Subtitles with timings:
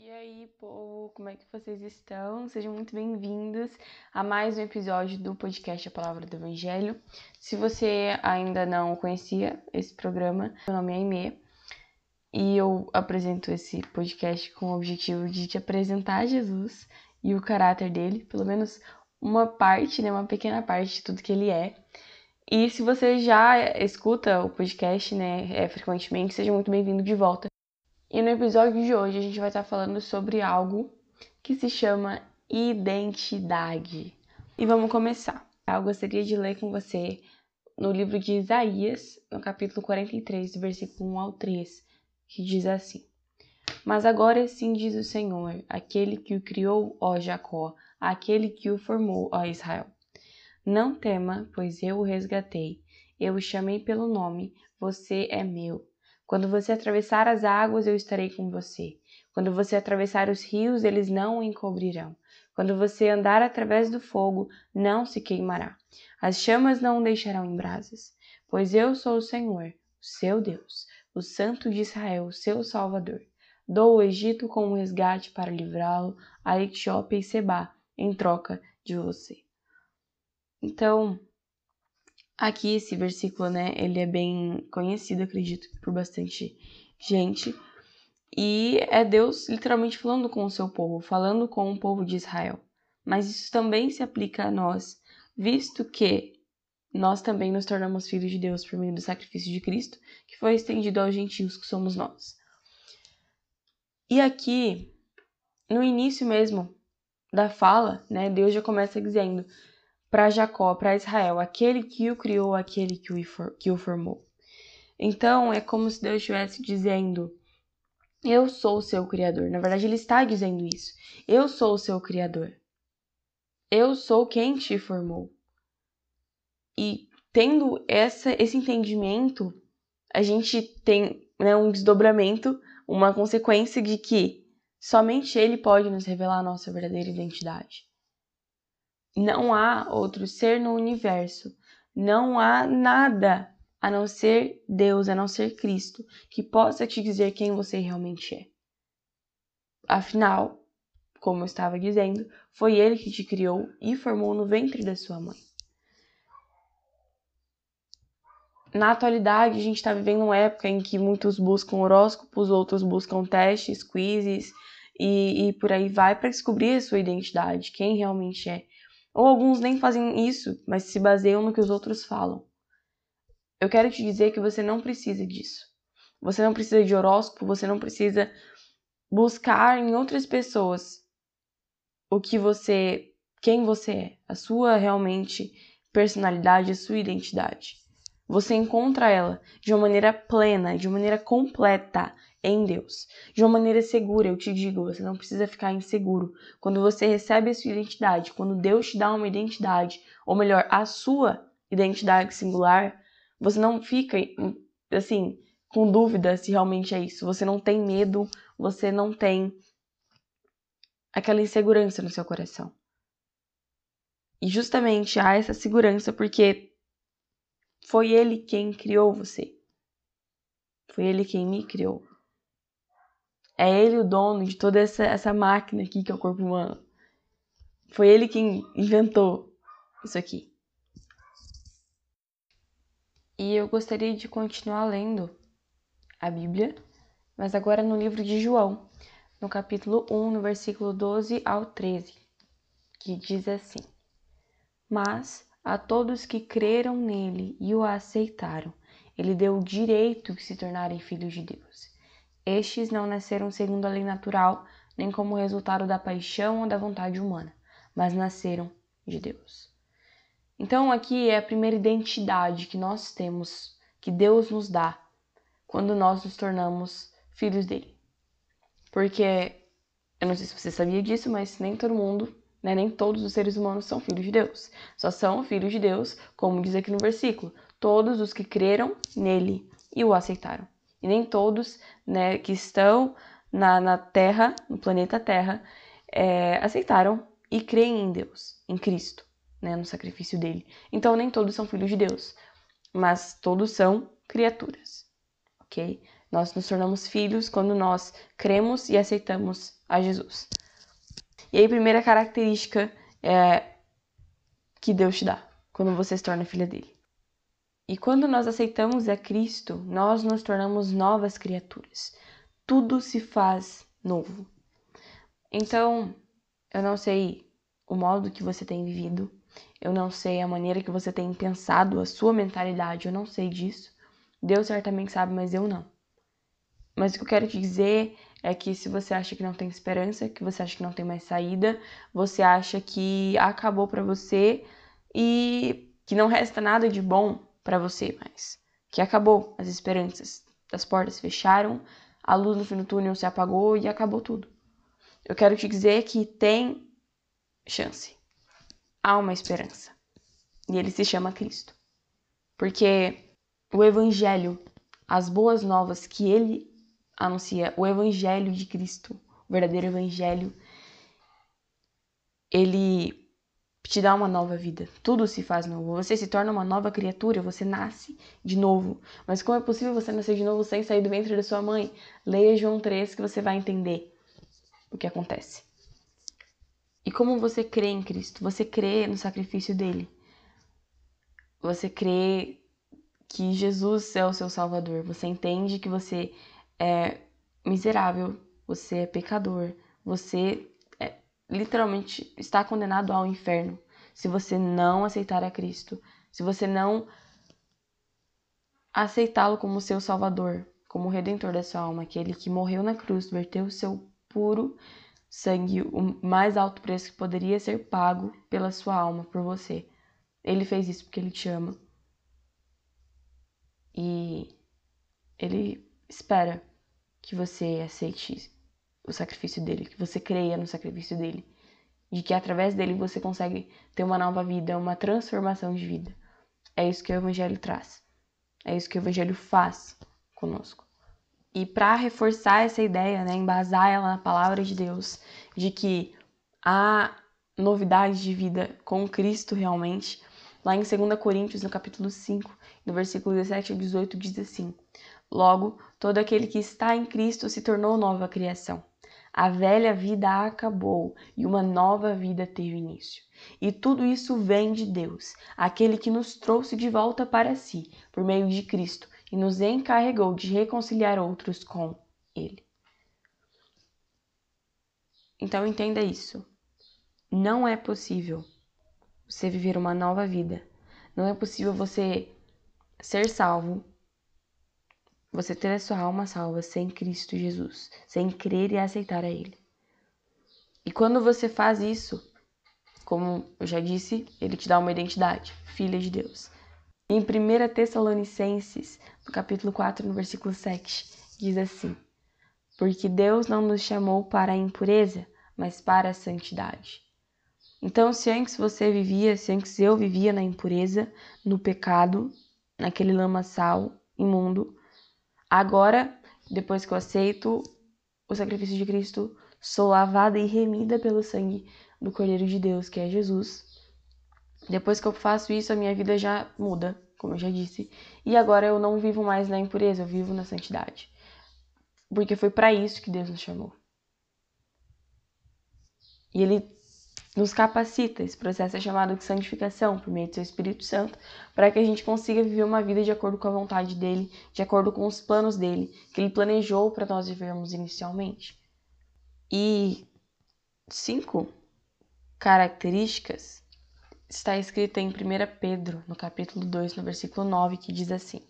[0.00, 2.48] E aí, povo, como é que vocês estão?
[2.48, 3.68] Sejam muito bem-vindos
[4.14, 6.94] a mais um episódio do podcast A Palavra do Evangelho.
[7.40, 11.42] Se você ainda não conhecia esse programa, meu nome é Aimee
[12.32, 16.88] e eu apresento esse podcast com o objetivo de te apresentar Jesus
[17.22, 18.80] e o caráter dele, pelo menos
[19.20, 21.74] uma parte, né, uma pequena parte de tudo que ele é.
[22.48, 27.47] E se você já escuta o podcast, né, é, frequentemente, seja muito bem-vindo de volta.
[28.10, 30.90] E no episódio de hoje a gente vai estar falando sobre algo
[31.42, 34.14] que se chama identidade.
[34.56, 35.46] E vamos começar.
[35.66, 37.20] Eu gostaria de ler com você
[37.76, 41.84] no livro de Isaías, no capítulo 43, versículo 1 ao 3,
[42.26, 43.04] que diz assim:
[43.84, 48.78] Mas agora sim diz o Senhor, aquele que o criou, ó Jacó, aquele que o
[48.78, 49.84] formou, ó Israel.
[50.64, 52.80] Não tema, pois eu o resgatei,
[53.20, 55.86] eu o chamei pelo nome, você é meu.
[56.28, 58.98] Quando você atravessar as águas, eu estarei com você.
[59.32, 62.14] Quando você atravessar os rios, eles não o encobrirão.
[62.54, 65.74] Quando você andar através do fogo, não se queimará.
[66.20, 68.14] As chamas não o deixarão em brasas.
[68.46, 73.22] Pois eu sou o Senhor, o seu Deus, o Santo de Israel, o seu Salvador.
[73.66, 79.38] Dou o Egito como resgate para livrá-lo, a Etiópia e Seba, em troca de você.
[80.60, 81.18] Então,
[82.38, 86.56] Aqui esse versículo, né, ele é bem conhecido, acredito, por bastante
[87.00, 87.52] gente.
[88.36, 92.60] E é Deus literalmente falando com o seu povo, falando com o povo de Israel.
[93.04, 95.00] Mas isso também se aplica a nós,
[95.36, 96.34] visto que
[96.94, 100.54] nós também nos tornamos filhos de Deus por meio do sacrifício de Cristo, que foi
[100.54, 102.36] estendido aos gentios que somos nós.
[104.08, 104.94] E aqui,
[105.68, 106.72] no início mesmo
[107.32, 109.44] da fala, né, Deus já começa dizendo:
[110.10, 114.26] para Jacó, para Israel, aquele que o criou, aquele que o, que o formou.
[114.98, 117.32] Então é como se Deus estivesse dizendo:
[118.24, 119.50] Eu sou o seu criador.
[119.50, 120.92] Na verdade, ele está dizendo isso.
[121.26, 122.52] Eu sou o seu criador.
[123.70, 125.32] Eu sou quem te formou.
[126.76, 129.52] E tendo essa, esse entendimento,
[130.12, 134.46] a gente tem né, um desdobramento, uma consequência de que
[134.80, 137.87] somente ele pode nos revelar a nossa verdadeira identidade.
[139.18, 141.52] Não há outro ser no universo.
[141.92, 147.32] Não há nada a não ser Deus, a não ser Cristo, que possa te dizer
[147.32, 148.46] quem você realmente é.
[149.88, 150.62] Afinal,
[151.18, 155.18] como eu estava dizendo, foi Ele que te criou e formou no ventre da sua
[155.18, 155.36] mãe.
[158.72, 163.24] Na atualidade, a gente está vivendo uma época em que muitos buscam horóscopos, outros buscam
[163.24, 164.52] testes, quizzes
[164.96, 168.64] e, e por aí vai para descobrir a sua identidade, quem realmente é.
[169.14, 172.46] Ou alguns nem fazem isso, mas se baseiam no que os outros falam.
[173.60, 175.66] Eu quero te dizer que você não precisa disso.
[176.20, 178.30] Você não precisa de horóscopo, você não precisa
[179.10, 181.04] buscar em outras pessoas
[182.10, 185.52] o que você, quem você é, a sua realmente
[185.92, 187.76] personalidade, a sua identidade.
[188.28, 193.08] Você encontra ela de uma maneira plena, de uma maneira completa, em Deus.
[193.34, 196.32] De uma maneira segura, eu te digo, você não precisa ficar inseguro.
[196.60, 200.84] Quando você recebe a sua identidade, quando Deus te dá uma identidade, ou melhor, a
[200.86, 203.00] sua identidade singular,
[203.40, 204.18] você não fica
[204.90, 207.26] assim com dúvida se realmente é isso.
[207.26, 209.52] Você não tem medo, você não tem
[211.12, 212.72] aquela insegurança no seu coração.
[214.40, 216.72] E justamente há essa segurança porque
[217.86, 219.56] foi ele quem criou você.
[220.92, 222.06] Foi ele quem me criou.
[223.56, 226.80] É ele o dono de toda essa, essa máquina aqui que é o corpo humano.
[227.88, 229.52] Foi ele quem inventou
[230.04, 230.52] isso aqui.
[233.38, 235.34] E eu gostaria de continuar lendo
[236.20, 236.74] a Bíblia,
[237.36, 238.90] mas agora no livro de João,
[239.40, 242.14] no capítulo 1, no versículo 12 ao 13,
[243.00, 243.78] que diz assim:
[244.90, 248.72] Mas a todos que creram nele e o aceitaram,
[249.16, 251.88] ele deu o direito de se tornarem filhos de Deus
[252.48, 254.64] estes não nasceram segundo a lei natural,
[254.96, 257.52] nem como resultado da paixão ou da vontade humana,
[257.94, 258.70] mas nasceram
[259.06, 259.70] de Deus.
[260.58, 264.98] Então, aqui é a primeira identidade que nós temos, que Deus nos dá,
[265.66, 267.98] quando nós nos tornamos filhos dele.
[268.90, 269.54] Porque,
[270.18, 273.32] eu não sei se você sabia disso, mas nem todo mundo, né, nem todos os
[273.32, 274.70] seres humanos são filhos de Deus.
[274.96, 279.68] Só são filhos de Deus, como diz aqui no versículo, todos os que creram nele
[279.94, 280.66] e o aceitaram
[281.02, 283.14] e nem todos né, que estão
[283.52, 285.62] na, na Terra, no planeta Terra,
[286.10, 289.24] é, aceitaram e creem em Deus, em Cristo,
[289.60, 290.66] né, no sacrifício dele.
[290.92, 292.34] Então, nem todos são filhos de Deus,
[292.92, 295.06] mas todos são criaturas,
[295.60, 296.02] ok?
[296.30, 300.46] Nós nos tornamos filhos quando nós cremos e aceitamos a Jesus.
[301.52, 302.92] E aí, a primeira característica
[303.22, 303.62] é
[304.80, 305.42] que Deus te dá
[305.72, 306.96] quando você se torna filha dele.
[307.88, 312.14] E quando nós aceitamos a Cristo, nós nos tornamos novas criaturas.
[312.66, 314.46] Tudo se faz novo.
[315.50, 316.14] Então,
[316.72, 317.50] eu não sei
[317.86, 319.30] o modo que você tem vivido,
[319.80, 323.48] eu não sei a maneira que você tem pensado, a sua mentalidade, eu não sei
[323.48, 323.96] disso.
[324.42, 325.84] Deus certamente sabe, mas eu não.
[326.98, 329.68] Mas o que eu quero te dizer é que se você acha que não tem
[329.68, 331.80] esperança, que você acha que não tem mais saída,
[332.12, 334.64] você acha que acabou para você
[335.14, 338.58] e que não resta nada de bom para você mais,
[338.90, 341.80] que acabou as esperanças, as portas fecharam,
[342.22, 344.48] a luz no fim do túnel se apagou e acabou tudo.
[345.24, 346.84] Eu quero te dizer que tem
[347.66, 348.16] chance.
[349.02, 349.92] Há uma esperança.
[350.68, 351.74] E ele se chama Cristo.
[352.56, 353.32] Porque
[353.72, 354.58] o evangelho,
[355.06, 356.77] as boas novas que ele
[357.18, 359.18] anuncia, o evangelho de Cristo,
[359.48, 360.52] o verdadeiro evangelho,
[362.50, 363.28] ele
[363.82, 364.86] te dá uma nova vida.
[365.02, 365.96] Tudo se faz novo.
[365.96, 369.00] Você se torna uma nova criatura, você nasce de novo.
[369.26, 371.90] Mas como é possível você nascer de novo sem sair do ventre da sua mãe?
[372.24, 374.14] Leia João 3 que você vai entender
[374.90, 375.62] o que acontece.
[377.04, 378.44] E como você crê em Cristo?
[378.44, 380.06] Você crê no sacrifício dele.
[381.62, 382.58] Você crê
[383.26, 385.02] que Jesus é o seu Salvador.
[385.02, 386.32] Você entende que você
[386.78, 387.18] é
[387.64, 389.72] miserável, você é pecador,
[390.04, 390.70] você
[391.50, 393.78] literalmente está condenado ao inferno
[394.14, 397.06] se você não aceitar a Cristo, se você não
[398.92, 403.66] aceitá-lo como seu salvador, como redentor da sua alma, aquele que morreu na cruz, verteu
[403.66, 404.76] o seu puro
[405.30, 409.88] sangue, o mais alto preço que poderia ser pago pela sua alma, por você.
[410.42, 411.76] Ele fez isso porque ele te ama.
[413.94, 414.56] E
[415.38, 416.62] ele espera
[417.28, 418.50] que você aceite
[419.06, 421.46] o sacrifício dele, que você creia no sacrifício dele,
[422.10, 426.16] de que através dele você consegue ter uma nova vida, uma transformação de vida.
[426.74, 428.02] É isso que o evangelho traz.
[428.64, 429.94] É isso que o evangelho faz
[430.34, 430.86] conosco.
[431.54, 435.20] E para reforçar essa ideia, né, embasar ela na palavra de Deus,
[435.54, 436.14] de que
[436.64, 437.14] há
[437.58, 440.22] novidade de vida com Cristo realmente,
[440.64, 444.74] lá em 2 Coríntios, no capítulo 5, no versículo 17 ao 18, diz assim:
[445.30, 448.82] Logo, todo aquele que está em Cristo se tornou nova criação.
[449.32, 453.22] A velha vida acabou e uma nova vida teve início.
[453.60, 458.24] E tudo isso vem de Deus, aquele que nos trouxe de volta para si, por
[458.24, 461.94] meio de Cristo, e nos encarregou de reconciliar outros com
[462.34, 462.66] Ele.
[465.40, 466.44] Então entenda isso.
[467.30, 468.44] Não é possível
[469.28, 470.66] você viver uma nova vida.
[471.14, 472.28] Não é possível você
[473.00, 473.84] ser salvo
[475.32, 479.58] você ter a sua alma salva sem Cristo Jesus, sem crer e aceitar a Ele.
[480.84, 482.32] E quando você faz isso,
[483.04, 486.50] como eu já disse, Ele te dá uma identidade, filha de Deus.
[487.10, 491.96] Em 1 Tessalonicenses, no capítulo 4, no versículo 7, diz assim:
[492.76, 495.26] Porque Deus não nos chamou para a impureza,
[495.56, 497.02] mas para a santidade.
[497.80, 501.10] Então, se antes você vivia, se antes eu vivia na impureza,
[501.44, 502.32] no pecado,
[502.78, 504.77] naquele lamaçal imundo,
[505.50, 506.14] Agora,
[506.50, 507.62] depois que eu aceito
[508.28, 511.66] o sacrifício de Cristo, sou lavada e remida pelo sangue
[512.00, 513.64] do Cordeiro de Deus, que é Jesus.
[514.68, 517.90] Depois que eu faço isso, a minha vida já muda, como eu já disse.
[518.24, 521.10] E agora eu não vivo mais na impureza, eu vivo na santidade.
[522.08, 523.72] Porque foi para isso que Deus nos chamou.
[526.34, 526.77] E ele
[527.38, 528.22] nos capacita.
[528.22, 531.16] Esse processo é chamado de santificação por meio do seu Espírito Santo,
[531.54, 534.60] para que a gente consiga viver uma vida de acordo com a vontade dele, de
[534.60, 538.58] acordo com os planos dele, que ele planejou para nós vivermos inicialmente.
[539.50, 540.04] E
[540.90, 541.46] cinco
[542.38, 543.62] características
[544.28, 545.12] está escrita em 1
[545.60, 548.42] Pedro, no capítulo 2, no versículo 9, que diz assim: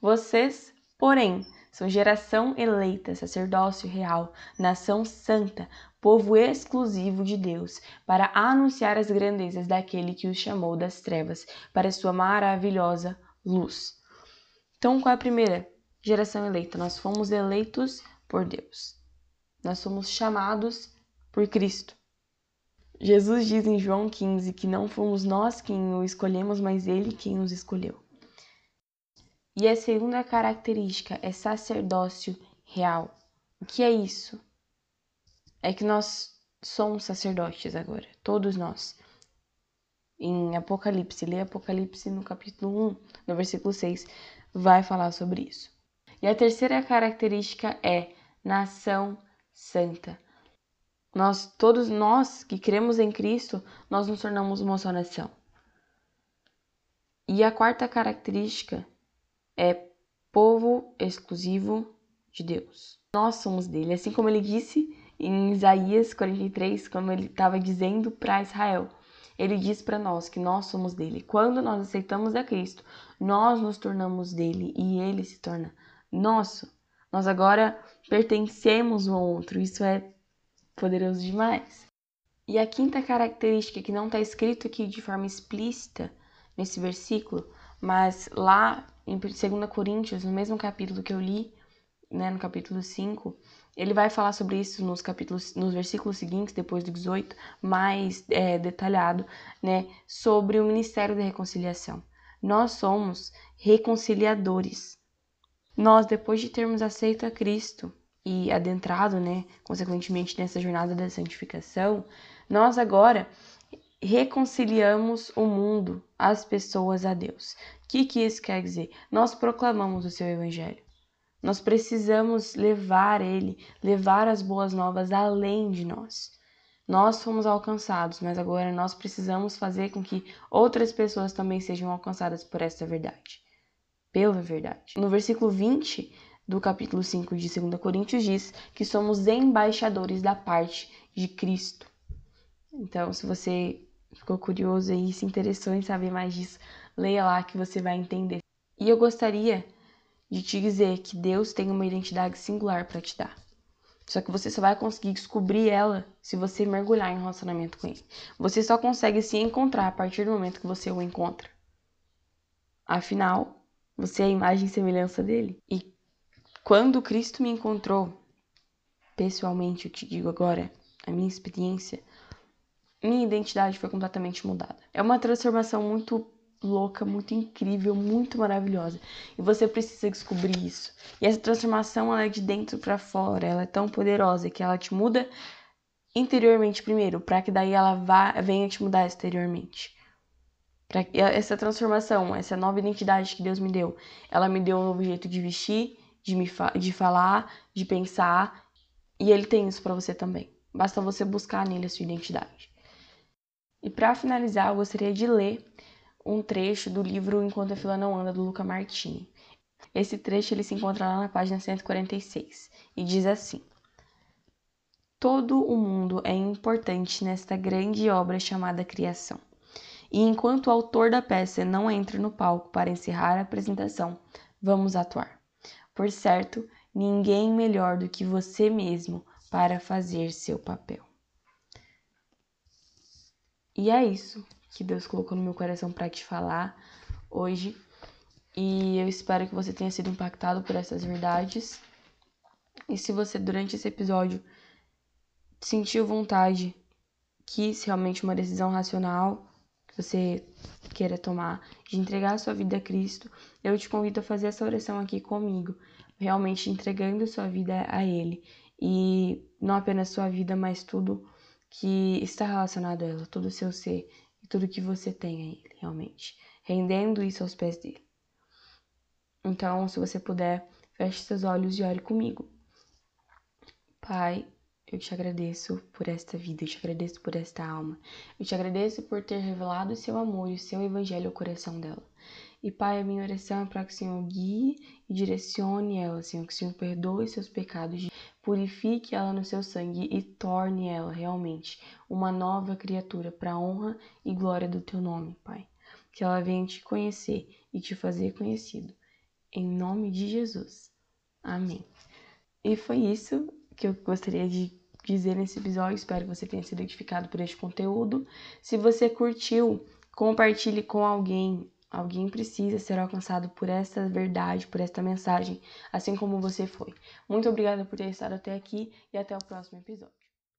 [0.00, 5.68] Vocês, porém, são geração eleita, sacerdócio real, nação santa,
[6.06, 11.90] povo exclusivo de Deus, para anunciar as grandezas daquele que os chamou das trevas para
[11.90, 13.96] sua maravilhosa luz.
[14.78, 15.68] Então, qual é a primeira
[16.00, 16.78] geração eleita?
[16.78, 18.94] Nós fomos eleitos por Deus.
[19.64, 20.94] Nós somos chamados
[21.32, 21.96] por Cristo.
[23.00, 27.34] Jesus diz em João 15 que não fomos nós quem o escolhemos, mas ele quem
[27.34, 28.00] nos escolheu.
[29.56, 33.18] E a segunda característica é sacerdócio real.
[33.60, 34.40] O que é isso?
[35.66, 36.32] É que nós
[36.62, 38.96] somos sacerdotes agora, todos nós.
[40.16, 42.96] Em Apocalipse, lê Apocalipse no capítulo 1,
[43.26, 44.06] no versículo 6,
[44.54, 45.68] vai falar sobre isso.
[46.22, 48.12] E a terceira característica é
[48.44, 49.18] nação
[49.52, 50.16] santa.
[51.12, 55.28] Nós, todos nós que cremos em Cristo, nós nos tornamos uma só nação.
[57.26, 58.86] E a quarta característica
[59.56, 59.88] é
[60.30, 61.92] povo exclusivo
[62.30, 63.00] de Deus.
[63.12, 68.42] Nós somos dele, assim como ele disse em Isaías 43, como ele estava dizendo para
[68.42, 68.88] Israel.
[69.38, 71.20] Ele diz para nós que nós somos dele.
[71.20, 72.82] Quando nós aceitamos a Cristo,
[73.20, 75.74] nós nos tornamos dele e ele se torna
[76.10, 76.70] nosso.
[77.12, 79.60] Nós agora pertencemos um ao outro.
[79.60, 80.10] Isso é
[80.74, 81.86] poderoso demais.
[82.48, 86.12] E a quinta característica que não está escrito aqui de forma explícita
[86.56, 91.52] nesse versículo, mas lá em 2 Coríntios, no mesmo capítulo que eu li,
[92.10, 93.36] né, no capítulo 5,
[93.76, 98.58] ele vai falar sobre isso nos capítulos, nos versículos seguintes, depois do 18, mais é,
[98.58, 99.26] detalhado,
[99.62, 102.02] né, sobre o ministério da reconciliação.
[102.42, 104.96] Nós somos reconciliadores.
[105.76, 107.92] Nós, depois de termos aceito a Cristo
[108.24, 112.04] e adentrado, né, consequentemente nessa jornada da santificação,
[112.48, 113.28] nós agora
[114.02, 117.52] reconciliamos o mundo, as pessoas a Deus.
[117.84, 118.90] O que, que isso quer dizer?
[119.10, 120.85] Nós proclamamos o seu evangelho.
[121.46, 126.32] Nós precisamos levar ele, levar as boas novas além de nós.
[126.88, 132.42] Nós fomos alcançados, mas agora nós precisamos fazer com que outras pessoas também sejam alcançadas
[132.42, 133.40] por essa verdade.
[134.10, 134.94] Pela verdade.
[134.96, 136.12] No versículo 20
[136.48, 141.86] do capítulo 5 de 2 Coríntios diz que somos embaixadores da parte de Cristo.
[142.72, 143.80] Então, se você
[144.12, 146.58] ficou curioso e se interessou em saber mais disso,
[146.96, 148.40] leia lá que você vai entender.
[148.80, 149.64] E eu gostaria
[150.30, 153.36] de te dizer que Deus tem uma identidade singular para te dar.
[154.06, 158.04] Só que você só vai conseguir descobrir ela se você mergulhar em relacionamento com ele.
[158.38, 161.50] Você só consegue se encontrar a partir do momento que você o encontra.
[162.86, 163.66] Afinal,
[163.96, 165.60] você é a imagem e semelhança dele.
[165.68, 165.92] E
[166.62, 168.22] quando Cristo me encontrou,
[169.16, 170.70] pessoalmente, eu te digo agora,
[171.04, 172.00] a minha experiência,
[173.02, 174.76] minha identidade foi completamente mudada.
[174.94, 176.30] É uma transformação muito
[176.62, 179.00] louca, muito incrível, muito maravilhosa.
[179.38, 180.92] E você precisa descobrir isso.
[181.20, 184.78] E essa transformação ela é de dentro para fora, ela é tão poderosa que ela
[184.78, 185.28] te muda
[186.14, 189.94] interiormente primeiro, para que daí ela vá, venha te mudar exteriormente.
[191.12, 193.96] Essa transformação, essa nova identidade que Deus me deu,
[194.30, 198.64] ela me deu um novo jeito de vestir, de, me fa de falar, de pensar,
[199.20, 200.50] e ele tem isso para você também.
[200.72, 202.70] Basta você buscar nele a sua identidade.
[203.82, 205.64] E para finalizar, eu gostaria de ler
[206.26, 209.30] um trecho do livro Enquanto a Fila Não Anda, do Luca Martini.
[209.94, 213.62] Esse trecho ele se encontra lá na página 146 e diz assim:
[215.20, 219.38] Todo o mundo é importante nesta grande obra chamada criação.
[220.10, 224.18] E enquanto o autor da peça não entra no palco para encerrar a apresentação,
[224.60, 225.40] vamos atuar.
[225.94, 231.04] Por certo, ninguém melhor do que você mesmo para fazer seu papel.
[233.76, 234.44] E é isso
[234.76, 236.76] que Deus colocou no meu coração para te falar
[237.30, 237.74] hoje.
[238.54, 241.80] E eu espero que você tenha sido impactado por essas verdades.
[242.86, 244.38] E se você, durante esse episódio,
[245.62, 246.74] sentiu vontade,
[247.46, 249.50] quis realmente uma decisão racional
[249.88, 250.46] que você
[250.94, 253.30] queira tomar, de entregar a sua vida a Cristo,
[253.64, 255.74] eu te convido a fazer essa oração aqui comigo,
[256.18, 258.44] realmente entregando sua vida a Ele.
[258.78, 261.26] E não apenas sua vida, mas tudo
[261.70, 264.06] que está relacionado a ela, todo o seu ser
[264.46, 268.06] e tudo que você tem a Ele, realmente, rendendo isso aos pés dele.
[269.44, 272.48] Então, se você puder, feche seus olhos e ore comigo.
[274.00, 274.46] Pai,
[274.86, 277.98] eu te agradeço por esta vida, eu te agradeço por esta alma,
[278.38, 281.80] eu te agradeço por ter revelado o seu amor e o seu evangelho ao coração
[281.80, 282.02] dela.
[282.62, 284.76] E Pai, a minha oração é para que o Senhor guie
[285.08, 288.10] e direcione ela, Senhor, que o Senhor perdoe seus pecados,
[288.42, 293.96] purifique ela no seu sangue e torne ela realmente uma nova criatura para a honra
[294.24, 295.66] e glória do teu nome, Pai.
[296.12, 298.94] Que ela venha te conhecer e te fazer conhecido.
[299.52, 300.90] Em nome de Jesus.
[301.42, 301.84] Amém.
[302.64, 304.72] E foi isso que eu gostaria de
[305.04, 305.94] dizer nesse episódio.
[305.94, 308.26] Espero que você tenha sido edificado por este conteúdo.
[308.60, 309.86] Se você curtiu,
[310.16, 316.38] compartilhe com alguém Alguém precisa ser alcançado por esta verdade, por esta mensagem, assim como
[316.42, 316.92] você foi.
[317.26, 320.25] Muito obrigada por ter estado até aqui e até o próximo episódio.